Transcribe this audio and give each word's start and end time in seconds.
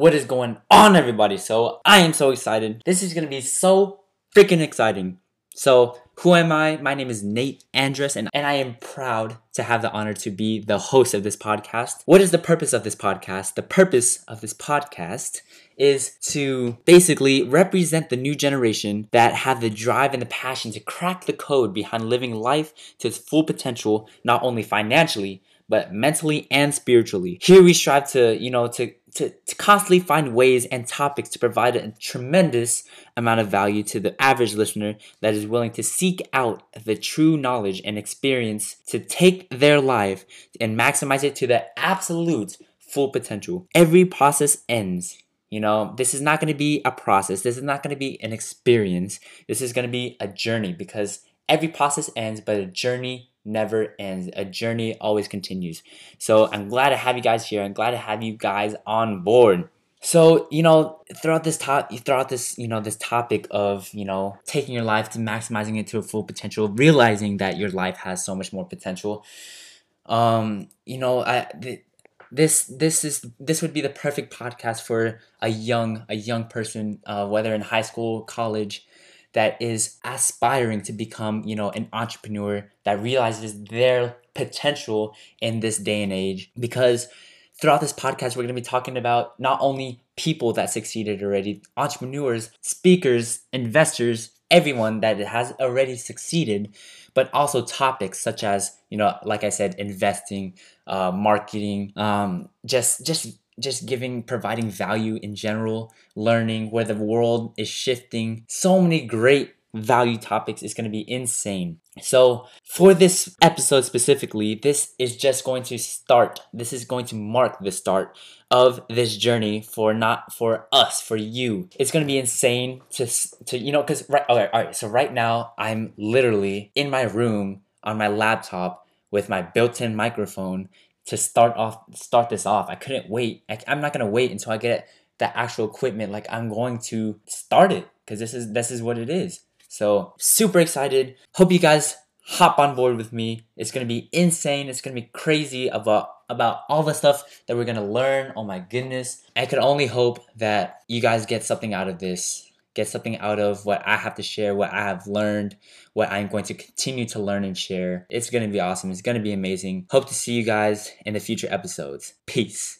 What 0.00 0.14
is 0.14 0.24
going 0.24 0.56
on, 0.70 0.96
everybody? 0.96 1.36
So, 1.36 1.82
I 1.84 1.98
am 1.98 2.14
so 2.14 2.30
excited. 2.30 2.80
This 2.86 3.02
is 3.02 3.12
gonna 3.12 3.26
be 3.26 3.42
so 3.42 4.00
freaking 4.34 4.62
exciting. 4.62 5.18
So, 5.54 5.98
who 6.20 6.34
am 6.34 6.50
I? 6.50 6.78
My 6.78 6.94
name 6.94 7.10
is 7.10 7.22
Nate 7.22 7.64
Andrus, 7.74 8.16
and, 8.16 8.30
and 8.32 8.46
I 8.46 8.54
am 8.54 8.76
proud 8.80 9.36
to 9.52 9.62
have 9.62 9.82
the 9.82 9.92
honor 9.92 10.14
to 10.14 10.30
be 10.30 10.58
the 10.58 10.78
host 10.78 11.12
of 11.12 11.22
this 11.22 11.36
podcast. 11.36 12.00
What 12.06 12.22
is 12.22 12.30
the 12.30 12.38
purpose 12.38 12.72
of 12.72 12.82
this 12.82 12.96
podcast? 12.96 13.56
The 13.56 13.62
purpose 13.62 14.24
of 14.24 14.40
this 14.40 14.54
podcast 14.54 15.42
is 15.76 16.16
to 16.28 16.78
basically 16.86 17.42
represent 17.42 18.08
the 18.08 18.16
new 18.16 18.34
generation 18.34 19.06
that 19.12 19.34
have 19.34 19.60
the 19.60 19.68
drive 19.68 20.14
and 20.14 20.22
the 20.22 20.26
passion 20.26 20.72
to 20.72 20.80
crack 20.80 21.26
the 21.26 21.34
code 21.34 21.74
behind 21.74 22.08
living 22.08 22.34
life 22.36 22.72
to 23.00 23.08
its 23.08 23.18
full 23.18 23.44
potential, 23.44 24.08
not 24.24 24.42
only 24.42 24.62
financially, 24.62 25.42
but 25.70 25.94
mentally 25.94 26.48
and 26.50 26.74
spiritually. 26.74 27.38
Here 27.40 27.62
we 27.62 27.72
strive 27.72 28.10
to, 28.10 28.36
you 28.36 28.50
know, 28.50 28.66
to, 28.66 28.92
to, 29.14 29.30
to 29.30 29.54
constantly 29.56 30.00
find 30.00 30.34
ways 30.34 30.66
and 30.66 30.86
topics 30.86 31.28
to 31.30 31.38
provide 31.38 31.76
a 31.76 31.92
tremendous 32.00 32.84
amount 33.16 33.40
of 33.40 33.48
value 33.48 33.82
to 33.84 34.00
the 34.00 34.20
average 34.20 34.54
listener 34.54 34.96
that 35.20 35.34
is 35.34 35.46
willing 35.46 35.72
to 35.72 35.82
seek 35.82 36.20
out 36.32 36.62
the 36.84 36.96
true 36.96 37.36
knowledge 37.36 37.80
and 37.84 37.98
experience 37.98 38.76
to 38.86 38.98
take 38.98 39.48
their 39.50 39.80
life 39.80 40.24
and 40.60 40.78
maximize 40.78 41.24
it 41.24 41.34
to 41.36 41.46
the 41.46 41.66
absolute 41.78 42.56
full 42.78 43.08
potential. 43.08 43.66
Every 43.74 44.04
process 44.04 44.58
ends. 44.68 45.18
You 45.48 45.60
know, 45.60 45.94
this 45.96 46.14
is 46.14 46.20
not 46.20 46.40
going 46.40 46.52
to 46.52 46.58
be 46.58 46.80
a 46.84 46.92
process. 46.92 47.42
This 47.42 47.56
is 47.56 47.62
not 47.62 47.82
going 47.82 47.94
to 47.94 47.98
be 47.98 48.22
an 48.22 48.32
experience. 48.32 49.18
This 49.48 49.60
is 49.60 49.72
going 49.72 49.86
to 49.86 49.90
be 49.90 50.16
a 50.20 50.28
journey 50.28 50.72
because 50.72 51.20
every 51.48 51.68
process 51.68 52.08
ends, 52.14 52.40
but 52.40 52.56
a 52.56 52.66
journey 52.66 53.29
never 53.44 53.94
ends. 53.98 54.28
A 54.34 54.44
journey 54.44 54.98
always 54.98 55.28
continues. 55.28 55.82
So 56.18 56.50
I'm 56.50 56.68
glad 56.68 56.90
to 56.90 56.96
have 56.96 57.16
you 57.16 57.22
guys 57.22 57.46
here. 57.46 57.62
I'm 57.62 57.72
glad 57.72 57.92
to 57.92 57.96
have 57.96 58.22
you 58.22 58.36
guys 58.36 58.74
on 58.86 59.22
board. 59.22 59.68
So, 60.02 60.48
you 60.50 60.62
know, 60.62 61.02
throughout 61.20 61.44
this 61.44 61.58
top 61.58 61.92
throughout 61.92 62.30
this, 62.30 62.56
you 62.56 62.68
know, 62.68 62.80
this 62.80 62.96
topic 62.96 63.46
of, 63.50 63.90
you 63.92 64.06
know, 64.06 64.38
taking 64.46 64.74
your 64.74 64.84
life 64.84 65.10
to 65.10 65.18
maximizing 65.18 65.78
it 65.78 65.86
to 65.88 65.98
a 65.98 66.02
full 66.02 66.24
potential, 66.24 66.68
realizing 66.68 67.36
that 67.36 67.58
your 67.58 67.68
life 67.68 67.98
has 67.98 68.24
so 68.24 68.34
much 68.34 68.52
more 68.52 68.66
potential. 68.66 69.24
Um, 70.06 70.68
you 70.86 70.96
know, 70.96 71.20
I 71.20 71.48
th- 71.60 71.84
this 72.32 72.64
this 72.64 73.04
is 73.04 73.26
this 73.38 73.60
would 73.60 73.74
be 73.74 73.80
the 73.80 73.90
perfect 73.90 74.32
podcast 74.32 74.82
for 74.82 75.20
a 75.42 75.48
young 75.48 76.04
a 76.08 76.14
young 76.14 76.44
person 76.44 77.00
uh, 77.04 77.26
whether 77.26 77.54
in 77.54 77.60
high 77.60 77.82
school 77.82 78.22
college 78.22 78.86
that 79.32 79.60
is 79.60 79.98
aspiring 80.04 80.82
to 80.82 80.92
become, 80.92 81.42
you 81.44 81.54
know, 81.56 81.70
an 81.70 81.88
entrepreneur 81.92 82.70
that 82.84 83.00
realizes 83.00 83.64
their 83.64 84.16
potential 84.34 85.14
in 85.40 85.60
this 85.60 85.78
day 85.78 86.02
and 86.02 86.12
age. 86.12 86.50
Because 86.58 87.08
throughout 87.60 87.80
this 87.80 87.92
podcast, 87.92 88.36
we're 88.36 88.42
going 88.42 88.48
to 88.48 88.54
be 88.54 88.62
talking 88.62 88.96
about 88.96 89.38
not 89.38 89.58
only 89.60 90.02
people 90.16 90.52
that 90.54 90.70
succeeded 90.70 91.22
already, 91.22 91.62
entrepreneurs, 91.76 92.50
speakers, 92.60 93.40
investors, 93.52 94.30
everyone 94.50 95.00
that 95.00 95.18
has 95.18 95.52
already 95.60 95.96
succeeded, 95.96 96.74
but 97.14 97.32
also 97.32 97.64
topics 97.64 98.18
such 98.18 98.42
as, 98.42 98.76
you 98.88 98.96
know, 98.98 99.16
like 99.24 99.44
I 99.44 99.48
said, 99.48 99.74
investing, 99.76 100.54
uh, 100.86 101.12
marketing, 101.12 101.92
um, 101.96 102.48
just 102.66 103.06
just 103.06 103.38
just 103.60 103.86
giving 103.86 104.22
providing 104.22 104.70
value 104.70 105.18
in 105.22 105.34
general 105.34 105.92
learning 106.16 106.70
where 106.70 106.84
the 106.84 106.94
world 106.94 107.54
is 107.56 107.68
shifting. 107.68 108.44
So 108.48 108.80
many 108.80 109.06
great 109.06 109.54
value 109.72 110.18
topics 110.18 110.62
is 110.62 110.74
going 110.74 110.84
to 110.84 110.90
be 110.90 111.08
insane. 111.08 111.78
So 112.00 112.46
for 112.64 112.94
this 112.94 113.36
episode 113.40 113.84
specifically 113.84 114.54
this 114.60 114.94
is 114.98 115.16
just 115.16 115.44
going 115.44 115.62
to 115.64 115.78
start 115.78 116.40
this 116.52 116.72
is 116.72 116.84
going 116.84 117.06
to 117.06 117.14
mark 117.14 117.58
the 117.60 117.70
start 117.70 118.16
of 118.50 118.80
this 118.88 119.16
journey 119.16 119.62
for 119.62 119.94
not 119.94 120.32
for 120.32 120.66
us 120.72 121.00
for 121.00 121.16
you. 121.16 121.68
It's 121.78 121.90
going 121.90 122.04
to 122.04 122.12
be 122.12 122.18
insane 122.18 122.80
to 122.92 123.06
to 123.46 123.58
you 123.58 123.70
know 123.70 123.82
because 123.82 124.08
right 124.08 124.24
okay 124.28 124.48
all 124.52 124.64
right 124.64 124.74
so 124.74 124.88
right 124.88 125.12
now 125.12 125.52
i'm 125.58 125.92
literally 125.96 126.72
in 126.74 126.90
my 126.90 127.02
room 127.02 127.60
on 127.84 127.96
my 127.96 128.08
laptop 128.08 128.86
with 129.10 129.28
my 129.28 129.42
built-in 129.42 129.94
microphone 129.94 130.68
to 131.06 131.16
start 131.16 131.56
off 131.56 131.82
start 131.94 132.28
this 132.28 132.46
off. 132.46 132.68
I 132.68 132.74
couldn't 132.74 133.08
wait. 133.08 133.44
I, 133.48 133.58
I'm 133.66 133.80
not 133.80 133.92
gonna 133.92 134.06
wait 134.06 134.30
until 134.30 134.52
I 134.52 134.58
get 134.58 134.88
the 135.18 135.36
actual 135.36 135.66
equipment. 135.66 136.12
Like 136.12 136.26
I'm 136.30 136.48
going 136.48 136.78
to 136.88 137.20
start 137.26 137.72
it 137.72 137.88
because 138.04 138.18
this 138.18 138.34
is 138.34 138.52
this 138.52 138.70
is 138.70 138.82
what 138.82 138.98
it 138.98 139.08
is. 139.08 139.40
So 139.68 140.14
super 140.18 140.58
excited. 140.58 141.16
Hope 141.34 141.52
you 141.52 141.60
guys 141.60 141.96
hop 142.24 142.58
on 142.58 142.74
board 142.74 142.96
with 142.96 143.12
me. 143.12 143.46
It's 143.56 143.70
gonna 143.70 143.86
be 143.86 144.08
insane. 144.12 144.68
It's 144.68 144.80
gonna 144.80 144.94
be 144.94 145.10
crazy 145.12 145.68
about 145.68 146.08
about 146.28 146.60
all 146.68 146.82
the 146.82 146.94
stuff 146.94 147.42
that 147.46 147.56
we're 147.56 147.64
gonna 147.64 147.84
learn. 147.84 148.32
Oh 148.36 148.44
my 148.44 148.58
goodness. 148.58 149.22
I 149.36 149.46
could 149.46 149.58
only 149.58 149.86
hope 149.86 150.24
that 150.36 150.80
you 150.88 151.00
guys 151.00 151.26
get 151.26 151.44
something 151.44 151.74
out 151.74 151.88
of 151.88 151.98
this 151.98 152.49
get 152.74 152.88
something 152.88 153.18
out 153.18 153.40
of 153.40 153.64
what 153.66 153.82
I 153.86 153.96
have 153.96 154.14
to 154.16 154.22
share, 154.22 154.54
what 154.54 154.72
I 154.72 154.82
have 154.82 155.06
learned, 155.06 155.56
what 155.92 156.10
I'm 156.10 156.28
going 156.28 156.44
to 156.44 156.54
continue 156.54 157.06
to 157.06 157.18
learn 157.18 157.44
and 157.44 157.56
share. 157.56 158.06
It's 158.10 158.30
going 158.30 158.44
to 158.44 158.52
be 158.52 158.60
awesome. 158.60 158.90
It's 158.90 159.02
going 159.02 159.16
to 159.16 159.22
be 159.22 159.32
amazing. 159.32 159.86
Hope 159.90 160.06
to 160.08 160.14
see 160.14 160.34
you 160.34 160.44
guys 160.44 160.90
in 161.04 161.14
the 161.14 161.20
future 161.20 161.48
episodes. 161.50 162.14
Peace. 162.26 162.78